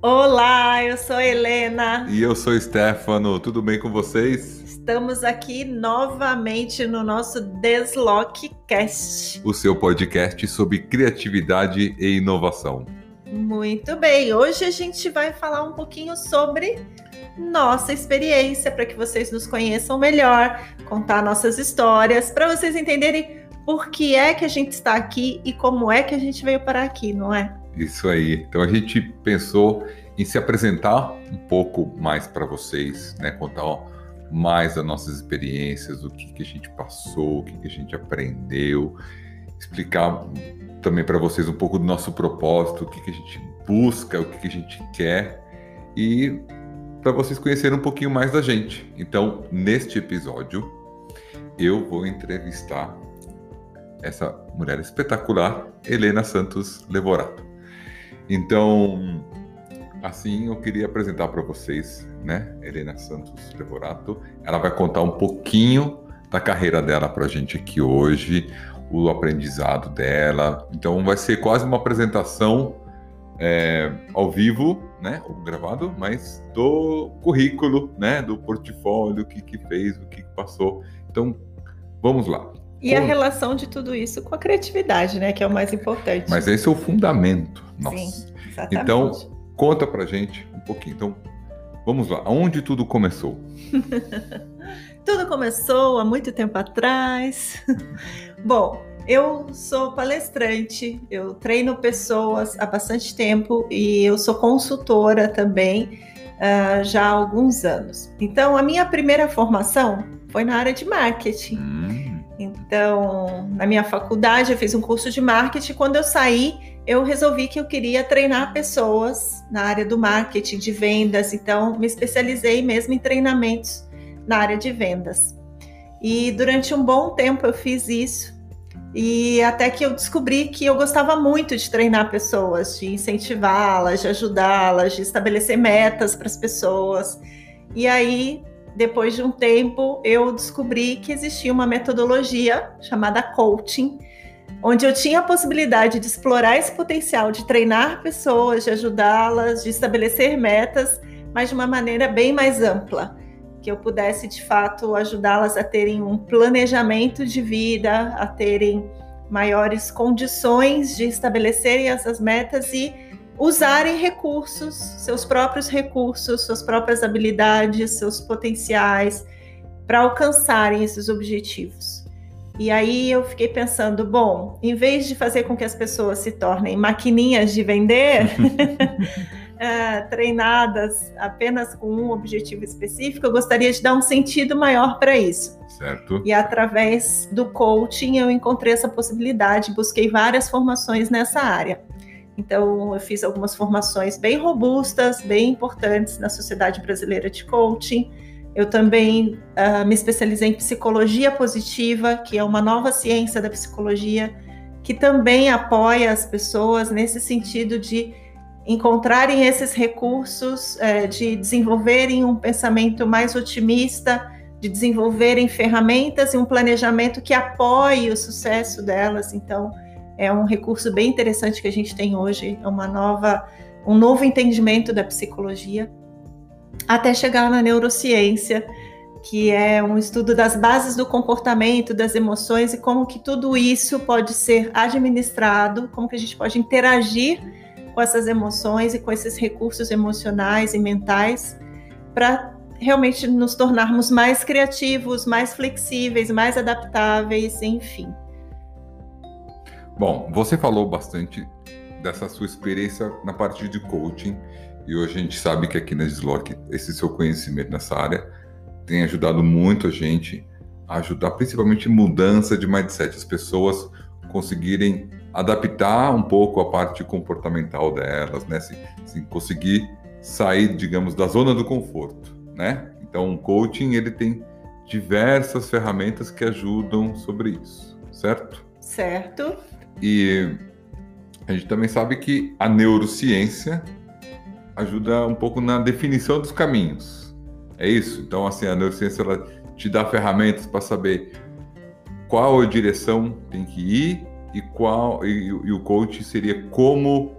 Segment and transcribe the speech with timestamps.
[0.00, 2.06] Olá, eu sou Helena.
[2.08, 3.40] E eu sou Stefano.
[3.40, 4.60] Tudo bem com vocês?
[4.60, 9.40] Estamos aqui novamente no nosso Deslockcast.
[9.44, 12.86] O seu podcast sobre criatividade e inovação.
[13.26, 14.32] Muito bem.
[14.32, 16.78] Hoje a gente vai falar um pouquinho sobre
[17.36, 23.90] nossa experiência para que vocês nos conheçam melhor, contar nossas histórias, para vocês entenderem por
[23.90, 26.84] que é que a gente está aqui e como é que a gente veio parar
[26.84, 27.57] aqui, não é?
[27.76, 28.44] Isso aí.
[28.48, 29.86] Então a gente pensou
[30.16, 33.30] em se apresentar um pouco mais para vocês, né?
[33.30, 33.64] Contar
[34.30, 37.94] mais das nossas experiências, o que, que a gente passou, o que, que a gente
[37.94, 38.96] aprendeu,
[39.58, 40.26] explicar
[40.82, 44.24] também para vocês um pouco do nosso propósito, o que, que a gente busca, o
[44.24, 45.42] que, que a gente quer
[45.96, 46.40] e
[47.02, 48.92] para vocês conhecerem um pouquinho mais da gente.
[48.96, 50.70] Então, neste episódio,
[51.58, 52.96] eu vou entrevistar
[54.02, 57.47] essa mulher espetacular, Helena Santos Levorato.
[58.28, 59.24] Então,
[60.02, 64.20] assim eu queria apresentar para vocês, né, Helena Santos Levorato.
[64.44, 68.52] Ela vai contar um pouquinho da carreira dela para a gente aqui hoje,
[68.90, 70.68] o aprendizado dela.
[70.74, 72.76] Então, vai ser quase uma apresentação
[73.38, 79.58] é, ao vivo, né, ou gravado, mas do currículo, né, do portfólio, o que que
[79.68, 80.82] fez, o que, que passou.
[81.08, 81.34] Então,
[82.02, 82.57] vamos lá.
[82.80, 85.32] E a relação de tudo isso com a criatividade, né?
[85.32, 86.26] Que é o mais importante.
[86.28, 87.64] Mas esse é o fundamento.
[87.78, 87.96] Nossa.
[87.96, 88.82] Sim, exatamente.
[88.82, 89.12] Então,
[89.56, 90.94] conta pra gente um pouquinho.
[90.94, 91.16] Então,
[91.84, 92.22] vamos lá.
[92.24, 93.38] Aonde tudo começou?
[95.04, 97.62] tudo começou há muito tempo atrás.
[98.44, 105.98] Bom, eu sou palestrante, eu treino pessoas há bastante tempo e eu sou consultora também
[106.36, 108.12] uh, já há alguns anos.
[108.20, 111.56] Então, a minha primeira formação foi na área de marketing.
[111.56, 112.07] Hum.
[112.38, 115.74] Então, na minha faculdade, eu fiz um curso de marketing.
[115.74, 120.70] Quando eu saí, eu resolvi que eu queria treinar pessoas na área do marketing, de
[120.70, 121.34] vendas.
[121.34, 123.86] Então, me especializei mesmo em treinamentos
[124.26, 125.36] na área de vendas.
[126.00, 128.38] E durante um bom tempo eu fiz isso.
[128.94, 134.08] E até que eu descobri que eu gostava muito de treinar pessoas, de incentivá-las, de
[134.08, 137.20] ajudá-las, de estabelecer metas para as pessoas.
[137.74, 138.42] E aí
[138.78, 143.98] depois de um tempo, eu descobri que existia uma metodologia chamada coaching,
[144.62, 149.70] onde eu tinha a possibilidade de explorar esse potencial de treinar pessoas, de ajudá-las, de
[149.70, 151.00] estabelecer metas,
[151.34, 153.16] mas de uma maneira bem mais ampla,
[153.60, 158.88] que eu pudesse de fato ajudá-las a terem um planejamento de vida, a terem
[159.28, 162.94] maiores condições de estabelecerem essas metas e
[163.38, 169.24] usarem recursos, seus próprios recursos, suas próprias habilidades, seus potenciais
[169.86, 172.04] para alcançarem esses objetivos.
[172.58, 176.32] E aí eu fiquei pensando, bom, em vez de fazer com que as pessoas se
[176.32, 178.34] tornem maquininhas de vender,
[179.56, 185.16] é, treinadas apenas com um objetivo específico, eu gostaria de dar um sentido maior para
[185.16, 185.56] isso.
[185.68, 186.20] Certo.
[186.24, 191.80] E através do coaching eu encontrei essa possibilidade, busquei várias formações nessa área.
[192.38, 198.12] Então, eu fiz algumas formações bem robustas, bem importantes na Sociedade Brasileira de Coaching.
[198.54, 204.32] Eu também uh, me especializei em psicologia positiva, que é uma nova ciência da psicologia,
[204.84, 208.14] que também apoia as pessoas nesse sentido de
[208.64, 216.44] encontrarem esses recursos, uh, de desenvolverem um pensamento mais otimista, de desenvolverem ferramentas e um
[216.44, 219.34] planejamento que apoie o sucesso delas.
[219.34, 219.72] Então,
[220.18, 223.48] é um recurso bem interessante que a gente tem hoje, é uma nova,
[223.86, 225.90] um novo entendimento da psicologia,
[226.86, 228.66] até chegar na neurociência,
[229.22, 234.00] que é um estudo das bases do comportamento, das emoções e como que tudo isso
[234.00, 237.40] pode ser administrado, como que a gente pode interagir
[237.94, 241.56] com essas emoções e com esses recursos emocionais e mentais
[242.12, 248.12] para realmente nos tornarmos mais criativos, mais flexíveis, mais adaptáveis, enfim.
[249.98, 251.44] Bom, você falou bastante
[252.04, 254.38] dessa sua experiência na parte de coaching
[254.86, 258.30] e hoje a gente sabe que aqui na Deslock esse seu conhecimento nessa área
[258.86, 260.46] tem ajudado muito a gente
[260.86, 263.90] a ajudar principalmente mudança de mindset, as pessoas
[264.30, 268.58] conseguirem adaptar um pouco a parte comportamental delas, né?
[268.58, 269.88] Assim, assim, conseguir
[270.22, 272.92] sair, digamos, da zona do conforto, né?
[273.02, 274.44] Então, o coaching ele tem
[274.86, 278.64] diversas ferramentas que ajudam sobre isso, certo?
[278.80, 279.56] Certo.
[280.02, 280.48] E
[281.46, 283.82] a gente também sabe que a neurociência
[284.76, 287.34] ajuda um pouco na definição dos caminhos.
[287.78, 288.20] É isso?
[288.20, 289.46] Então, assim, a neurociência ela
[289.76, 291.32] te dá ferramentas para saber
[292.28, 297.36] qual a direção tem que ir e qual e, e o coach seria como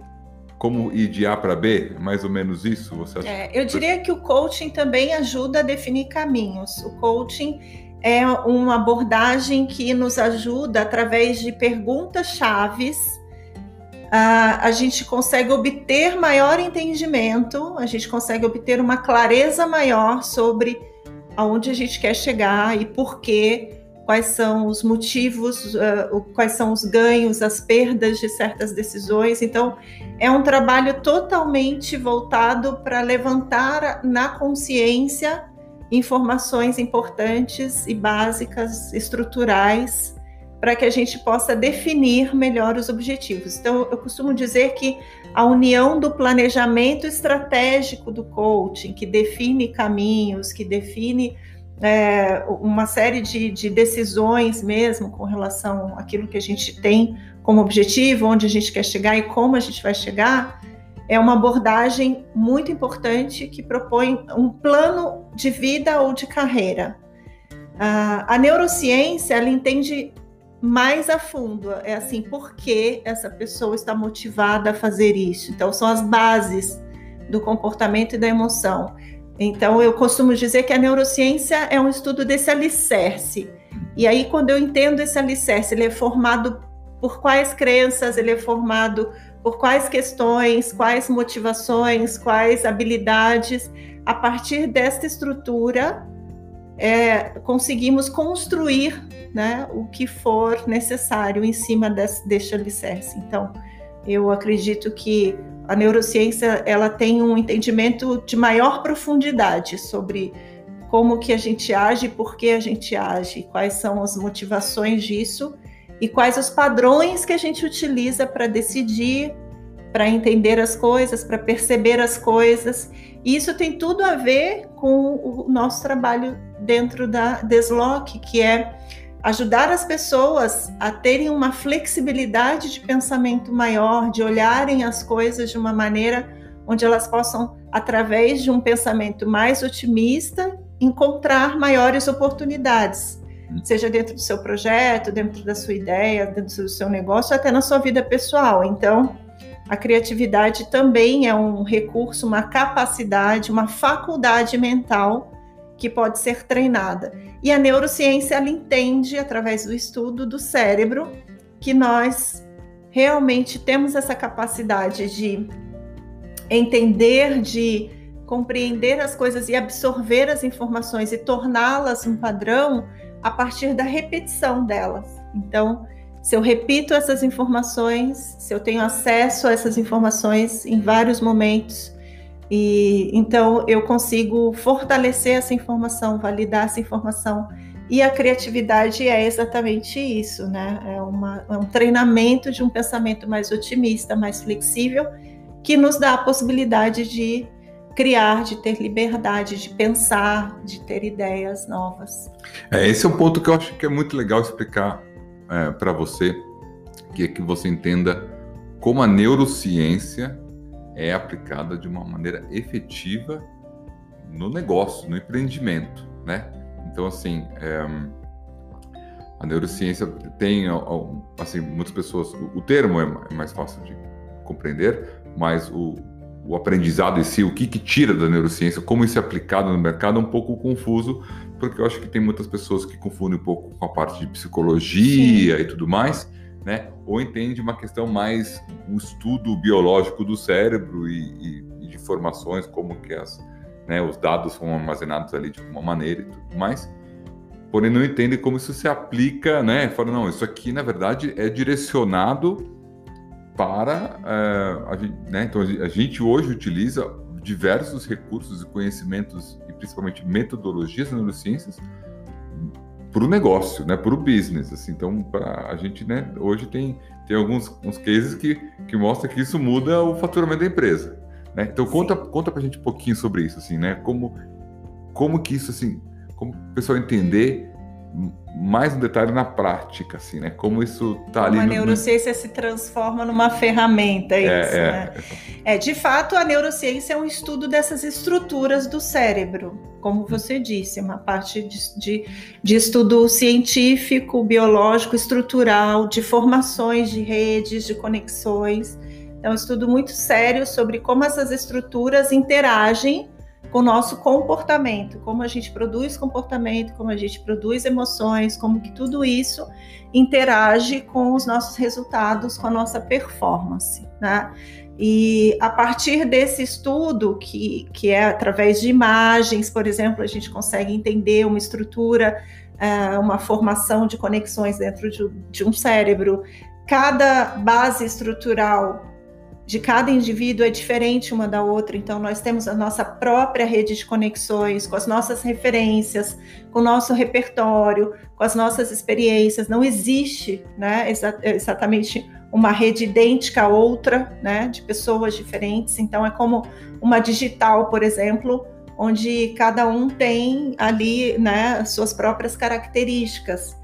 [0.58, 2.94] como ir de A para B, mais ou menos isso?
[2.96, 3.28] Você acha?
[3.28, 6.76] É, eu diria que o coaching também ajuda a definir caminhos.
[6.84, 7.58] O coaching
[8.02, 13.20] é uma abordagem que nos ajuda através de perguntas chaves.
[14.10, 20.80] A, a gente consegue obter maior entendimento, a gente consegue obter uma clareza maior sobre
[21.36, 26.72] aonde a gente quer chegar e por quê quais são os motivos, uh, quais são
[26.72, 29.40] os ganhos, as perdas de certas decisões.
[29.40, 29.76] Então,
[30.18, 35.44] é um trabalho totalmente voltado para levantar na consciência
[35.90, 40.14] informações importantes e básicas, estruturais,
[40.60, 43.58] para que a gente possa definir melhor os objetivos.
[43.58, 44.98] Então, eu costumo dizer que
[45.34, 51.36] a união do planejamento estratégico do coaching, que define caminhos, que define
[51.80, 57.62] é, uma série de, de, decisões mesmo com relação àquilo que a gente tem como
[57.62, 60.60] objetivo, onde a gente quer chegar e como a gente vai chegar,
[61.10, 66.96] é uma abordagem muito importante que propõe um plano de vida ou de carreira.
[67.76, 70.14] a neurociência ela entende
[70.62, 75.50] mais a fundo, é assim, por que essa pessoa está motivada a fazer isso?
[75.50, 76.80] Então, são as bases
[77.28, 78.94] do comportamento e da emoção.
[79.36, 83.50] Então, eu costumo dizer que a neurociência é um estudo desse alicerce.
[83.96, 86.60] E aí, quando eu entendo esse alicerce, ele é formado
[87.00, 89.10] por quais crenças, ele é formado
[89.42, 93.70] por quais questões, quais motivações, quais habilidades.
[94.04, 96.06] A partir desta estrutura,
[96.76, 99.02] é, conseguimos construir
[99.34, 103.18] né, o que for necessário em cima desse, deste alicerce.
[103.18, 103.52] Então,
[104.06, 105.36] eu acredito que
[105.68, 110.32] a neurociência ela tem um entendimento de maior profundidade sobre
[110.90, 115.54] como que a gente age, por que a gente age, quais são as motivações disso
[116.00, 119.34] e quais os padrões que a gente utiliza para decidir,
[119.92, 122.90] para entender as coisas, para perceber as coisas.
[123.24, 128.78] E isso tem tudo a ver com o nosso trabalho dentro da Desloque, que é
[129.22, 135.58] ajudar as pessoas a terem uma flexibilidade de pensamento maior, de olharem as coisas de
[135.58, 136.28] uma maneira
[136.66, 143.19] onde elas possam, através de um pensamento mais otimista, encontrar maiores oportunidades.
[143.64, 147.60] Seja dentro do seu projeto, dentro da sua ideia, dentro do seu negócio, até na
[147.60, 148.64] sua vida pessoal.
[148.64, 149.16] Então,
[149.68, 155.32] a criatividade também é um recurso, uma capacidade, uma faculdade mental
[155.76, 157.12] que pode ser treinada.
[157.42, 161.10] E a neurociência ela entende através do estudo do cérebro
[161.58, 162.46] que nós
[162.90, 165.48] realmente temos essa capacidade de
[166.50, 167.90] entender, de
[168.26, 172.86] compreender as coisas e absorver as informações e torná-las um padrão
[173.22, 175.06] a partir da repetição delas.
[175.34, 175.86] Então,
[176.22, 181.94] se eu repito essas informações, se eu tenho acesso a essas informações em vários momentos,
[182.50, 187.48] e então eu consigo fortalecer essa informação, validar essa informação.
[187.88, 190.80] E a criatividade é exatamente isso, né?
[190.86, 195.06] É, uma, é um treinamento de um pensamento mais otimista, mais flexível,
[195.62, 197.48] que nos dá a possibilidade de
[197.94, 202.30] criar, de ter liberdade, de pensar, de ter ideias novas.
[202.70, 205.02] É, esse é um ponto que eu acho que é muito legal explicar
[205.48, 206.34] é, para você,
[207.14, 208.28] que é que você entenda
[208.80, 210.38] como a neurociência
[210.96, 213.42] é aplicada de uma maneira efetiva
[214.30, 216.50] no negócio, no empreendimento, né?
[216.90, 217.86] Então, assim, é,
[219.38, 220.06] a neurociência
[220.38, 220.66] tem,
[221.38, 223.96] assim, muitas pessoas, o termo é mais fácil de
[224.44, 225.94] compreender, mas o,
[226.44, 229.78] o aprendizado em si, o que, que tira da neurociência, como isso é aplicado no
[229.78, 231.22] mercado, é um pouco confuso,
[231.58, 234.26] porque eu acho que tem muitas pessoas que confundem um pouco com a parte de
[234.26, 235.62] psicologia Sim.
[235.62, 236.30] e tudo mais,
[236.64, 236.88] né?
[237.06, 242.66] Ou entende uma questão mais um estudo biológico do cérebro e, e, e de formações,
[242.66, 243.38] como que as,
[243.86, 246.90] né, os dados são armazenados ali de uma maneira e tudo mais.
[247.70, 249.88] Porém, não entende como isso se aplica, né?
[249.90, 252.79] Fala, não, isso aqui na verdade é direcionado
[253.60, 255.44] para uh, a, né?
[255.44, 257.06] Então a gente hoje utiliza
[257.42, 261.76] diversos recursos e conhecimentos e principalmente metodologias neurociências
[263.12, 264.72] para o negócio, né, para o business.
[264.72, 268.54] Assim, então, pra, a gente, né, hoje tem, tem alguns uns cases que,
[268.88, 271.18] que mostram que isso muda o faturamento da empresa.
[271.54, 271.68] Né?
[271.70, 273.96] Então, conta, conta para a gente um pouquinho sobre isso, assim, né?
[273.96, 274.38] Como,
[275.12, 276.00] como que isso, assim,
[276.36, 277.70] como o pessoal entender
[278.54, 280.50] mais um detalhe na prática, assim, né?
[280.50, 281.58] Como isso está ali.
[281.58, 282.38] A neurociência no...
[282.38, 285.12] se transforma numa ferramenta, é, é isso, é, né?
[285.64, 285.74] É.
[285.74, 291.00] é, de fato, a neurociência é um estudo dessas estruturas do cérebro, como você disse,
[291.00, 292.26] uma parte de, de,
[292.62, 298.98] de estudo científico, biológico, estrutural, de formações de redes, de conexões.
[299.42, 303.30] É um estudo muito sério sobre como essas estruturas interagem
[303.70, 308.80] com o nosso comportamento, como a gente produz comportamento, como a gente produz emoções, como
[308.80, 309.66] que tudo isso
[310.12, 314.52] interage com os nossos resultados, com a nossa performance, né?
[315.02, 320.50] E a partir desse estudo, que, que é através de imagens, por exemplo, a gente
[320.50, 322.44] consegue entender uma estrutura,
[322.78, 326.42] eh, uma formação de conexões dentro de, de um cérebro.
[326.86, 329.09] Cada base estrutural
[329.70, 333.94] de cada indivíduo é diferente uma da outra, então nós temos a nossa própria rede
[333.94, 336.36] de conexões, com as nossas referências,
[336.72, 339.68] com o nosso repertório, com as nossas experiências.
[339.68, 346.00] Não existe né, exa exatamente uma rede idêntica a outra, né, de pessoas diferentes.
[346.00, 346.66] Então é como
[347.00, 348.66] uma digital, por exemplo,
[348.98, 353.78] onde cada um tem ali né, suas próprias características.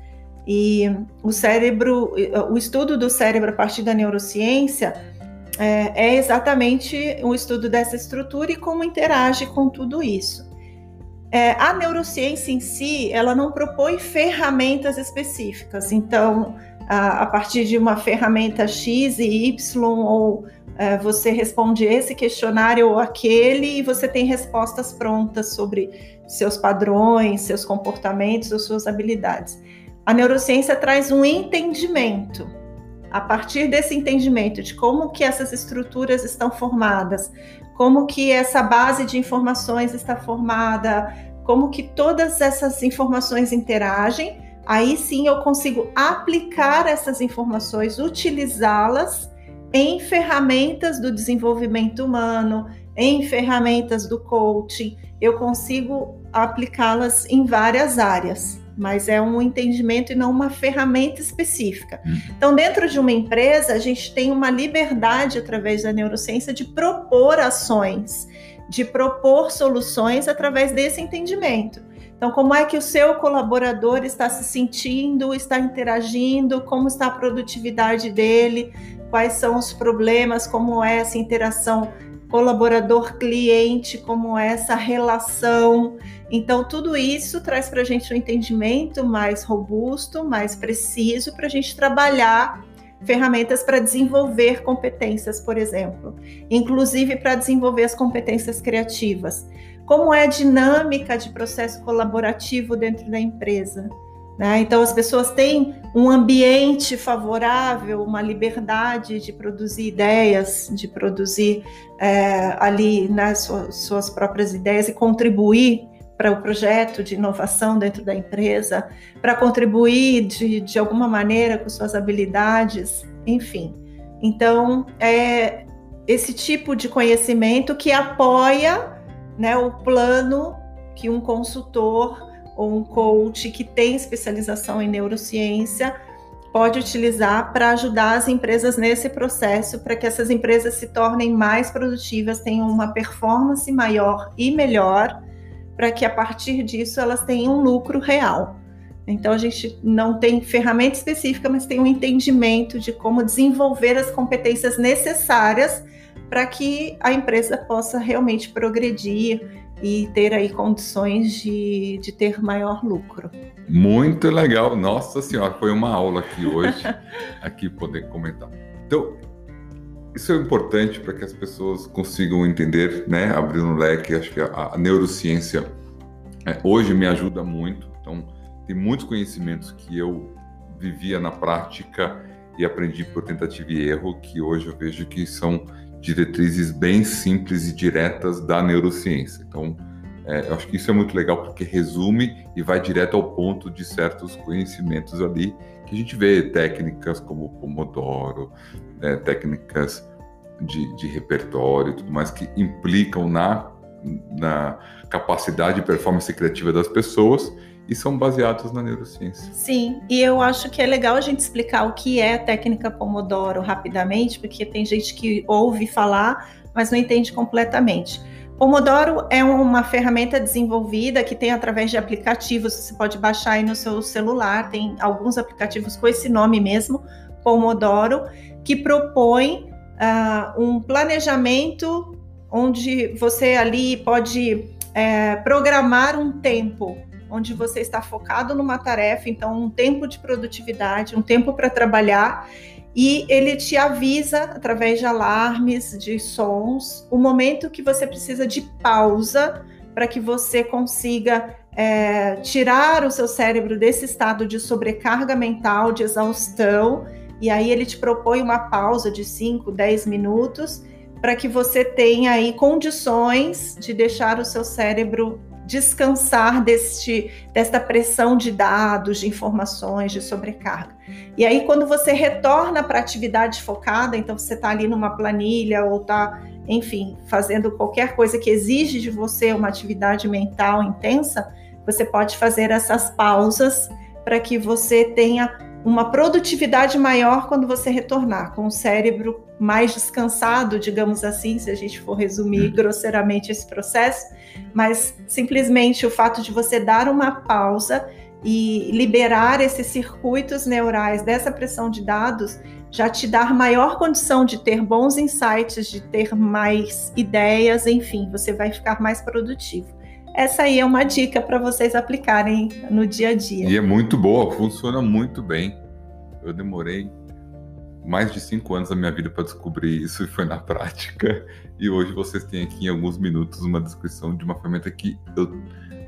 [0.48, 0.90] E
[1.22, 2.12] o cérebro,
[2.50, 5.14] o estudo do cérebro a partir da neurociência
[5.58, 10.46] é, é exatamente o estudo dessa estrutura e como interage com tudo isso.
[11.30, 15.92] É, a neurociência em si, ela não propõe ferramentas específicas.
[15.92, 16.56] Então,
[16.88, 20.46] a, a partir de uma ferramenta X e Y, ou
[20.78, 27.40] é, você responde esse questionário ou aquele, e você tem respostas prontas sobre seus padrões,
[27.40, 29.58] seus comportamentos ou suas habilidades.
[30.04, 32.46] A neurociência traz um entendimento
[33.16, 37.32] a partir desse entendimento de como que essas estruturas estão formadas,
[37.74, 44.98] como que essa base de informações está formada, como que todas essas informações interagem, aí
[44.98, 49.30] sim eu consigo aplicar essas informações, utilizá-las
[49.72, 58.65] em ferramentas do desenvolvimento humano, em ferramentas do coaching, eu consigo aplicá-las em várias áreas
[58.76, 62.00] mas é um entendimento e não uma ferramenta específica.
[62.04, 62.20] Hum.
[62.36, 67.38] Então, dentro de uma empresa, a gente tem uma liberdade através da neurociência de propor
[67.38, 68.28] ações,
[68.68, 71.80] de propor soluções através desse entendimento.
[72.16, 77.10] Então, como é que o seu colaborador está se sentindo, está interagindo, como está a
[77.10, 78.72] produtividade dele,
[79.10, 81.92] quais são os problemas, como é essa interação
[82.30, 85.96] colaborador-cliente, como é essa relação.
[86.30, 91.50] Então, tudo isso traz para a gente um entendimento mais robusto, mais preciso, para a
[91.50, 92.64] gente trabalhar
[93.04, 96.16] ferramentas para desenvolver competências, por exemplo,
[96.50, 99.46] inclusive para desenvolver as competências criativas.
[99.84, 103.88] Como é a dinâmica de processo colaborativo dentro da empresa?
[104.38, 104.60] Né?
[104.60, 111.64] Então, as pessoas têm um ambiente favorável, uma liberdade de produzir ideias, de produzir
[111.98, 115.88] é, ali né, suas, próprias ideias e contribuir
[116.18, 118.88] para o projeto de inovação dentro da empresa,
[119.22, 123.74] para contribuir de, de alguma maneira com suas habilidades, enfim.
[124.22, 125.64] Então, é
[126.06, 128.96] esse tipo de conhecimento que apoia
[129.38, 130.54] né, o plano
[130.94, 135.94] que um consultor ou um coach que tem especialização em neurociência
[136.52, 141.70] pode utilizar para ajudar as empresas nesse processo, para que essas empresas se tornem mais
[141.70, 145.22] produtivas, tenham uma performance maior e melhor
[145.76, 148.56] para que a partir disso elas tenham um lucro real.
[149.06, 154.10] Então a gente não tem ferramenta específica, mas tem um entendimento de como desenvolver as
[154.10, 155.84] competências necessárias
[156.30, 162.84] para que a empresa possa realmente progredir e ter aí condições de, de ter maior
[162.84, 163.30] lucro.
[163.68, 166.82] Muito legal, nossa senhora, foi uma aula aqui hoje,
[167.42, 168.48] aqui poder comentar.
[168.86, 169.16] Então,
[170.14, 173.30] isso é importante para que as pessoas consigam entender, né?
[173.36, 175.64] Abrindo um leque, acho que a, a neurociência
[176.46, 177.86] é, hoje me ajuda muito.
[178.00, 178.26] Então,
[178.66, 180.34] tem muitos conhecimentos que eu
[180.78, 182.24] vivia na prática
[182.58, 185.66] e aprendi por tentativa e erro, que hoje eu vejo que são
[186.06, 189.44] diretrizes bem simples e diretas da neurociência.
[189.48, 189.76] Então,
[190.24, 193.68] é, eu acho que isso é muito legal porque resume e vai direto ao ponto
[193.68, 195.52] de certos conhecimentos ali
[195.84, 198.52] que a gente vê técnicas como Pomodoro,
[199.00, 200.08] né, técnicas
[200.60, 203.70] de, de repertório e tudo mais que implicam na,
[204.38, 204.78] na
[205.10, 207.52] capacidade e performance criativa das pessoas
[207.88, 209.52] e são baseados na neurociência.
[209.52, 212.90] Sim, e eu acho que é legal a gente explicar o que é a técnica
[212.90, 218.20] Pomodoro rapidamente, porque tem gente que ouve falar, mas não entende completamente.
[218.58, 223.76] Pomodoro é uma ferramenta desenvolvida que tem através de aplicativos, você pode baixar aí no
[223.76, 227.04] seu celular, tem alguns aplicativos com esse nome mesmo,
[227.44, 228.22] Pomodoro,
[228.64, 232.16] que propõe uh, um planejamento
[232.50, 234.64] onde você ali pode
[234.94, 236.96] é, programar um tempo
[237.30, 242.48] onde você está focado numa tarefa, então um tempo de produtividade, um tempo para trabalhar
[242.94, 248.62] e ele te avisa através de alarmes, de sons, o momento que você precisa de
[248.82, 249.64] pausa
[249.94, 256.02] para que você consiga é, tirar o seu cérebro desse estado de sobrecarga mental, de
[256.02, 257.04] exaustão,
[257.38, 260.82] e aí ele te propõe uma pausa de 5, 10 minutos
[261.20, 268.36] para que você tenha aí condições de deixar o seu cérebro descansar deste, desta pressão
[268.36, 270.94] de dados, de informações, de sobrecarga.
[271.36, 275.84] E aí, quando você retorna para a atividade focada, então você está ali numa planilha
[275.84, 281.52] ou está, enfim, fazendo qualquer coisa que exige de você uma atividade mental intensa,
[281.84, 283.88] você pode fazer essas pausas
[284.24, 290.80] para que você tenha uma produtividade maior quando você retornar, com o cérebro mais descansado,
[290.80, 292.72] digamos assim, se a gente for resumir uhum.
[292.72, 294.34] grosseiramente esse processo,
[294.74, 298.04] mas simplesmente o fato de você dar uma pausa
[298.42, 302.58] e liberar esses circuitos neurais dessa pressão de dados
[302.90, 308.52] já te dá maior condição de ter bons insights, de ter mais ideias, enfim, você
[308.52, 309.95] vai ficar mais produtivo.
[310.36, 313.66] Essa aí é uma dica para vocês aplicarem no dia a dia.
[313.66, 315.74] E é muito boa, funciona muito bem.
[316.42, 317.10] Eu demorei
[318.04, 321.42] mais de cinco anos da minha vida para descobrir isso e foi na prática.
[321.80, 325.50] E hoje vocês têm aqui em alguns minutos uma descrição de uma ferramenta que eu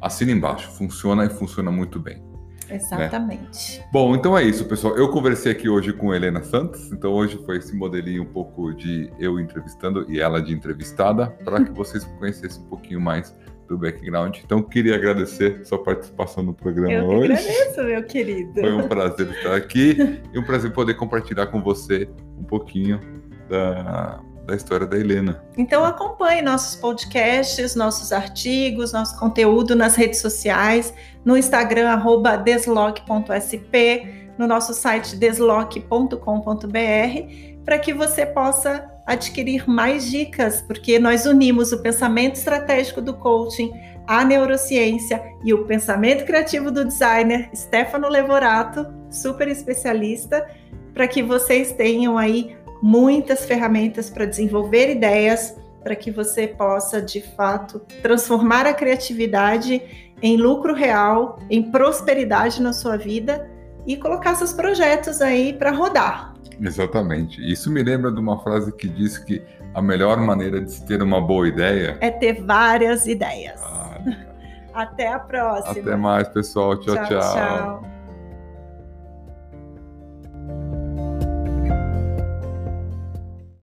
[0.02, 0.70] assino embaixo.
[0.72, 2.22] Funciona e funciona muito bem.
[2.68, 3.78] Exatamente.
[3.78, 3.86] Né?
[3.90, 4.94] Bom, então é isso, pessoal.
[4.94, 9.10] Eu conversei aqui hoje com Helena Santos, então hoje foi esse modelinho um pouco de
[9.18, 13.34] eu entrevistando e ela de entrevistada, para que vocês conhecessem um pouquinho mais
[13.68, 14.38] do background.
[14.44, 17.32] Então, queria agradecer sua participação no programa Eu hoje.
[17.32, 18.60] Eu agradeço, meu querido.
[18.60, 22.08] Foi um prazer estar aqui e um prazer poder compartilhar com você
[22.38, 22.98] um pouquinho
[23.48, 25.44] da, da história da Helena.
[25.56, 30.94] Então acompanhe nossos podcasts, nossos artigos, nosso conteúdo nas redes sociais,
[31.24, 32.00] no Instagram
[32.44, 34.06] @desloc.sp,
[34.38, 36.14] no nosso site desloc.com.br,
[37.64, 43.72] para que você possa adquirir mais dicas, porque nós unimos o pensamento estratégico do coaching,
[44.06, 50.46] a neurociência e o pensamento criativo do designer Stefano Levorato, super especialista,
[50.92, 57.22] para que vocês tenham aí muitas ferramentas para desenvolver ideias, para que você possa de
[57.34, 59.80] fato transformar a criatividade
[60.20, 63.50] em lucro real, em prosperidade na sua vida
[63.86, 66.34] e colocar seus projetos aí para rodar.
[66.60, 67.40] Exatamente.
[67.40, 69.42] Isso me lembra de uma frase que diz que
[69.74, 73.60] a melhor maneira de se ter uma boa ideia é ter várias ideias.
[73.62, 74.00] Ah,
[74.74, 75.80] Até a próxima.
[75.80, 76.76] Até mais, pessoal.
[76.78, 76.94] tchau.
[76.94, 77.06] tchau.
[77.06, 77.97] tchau.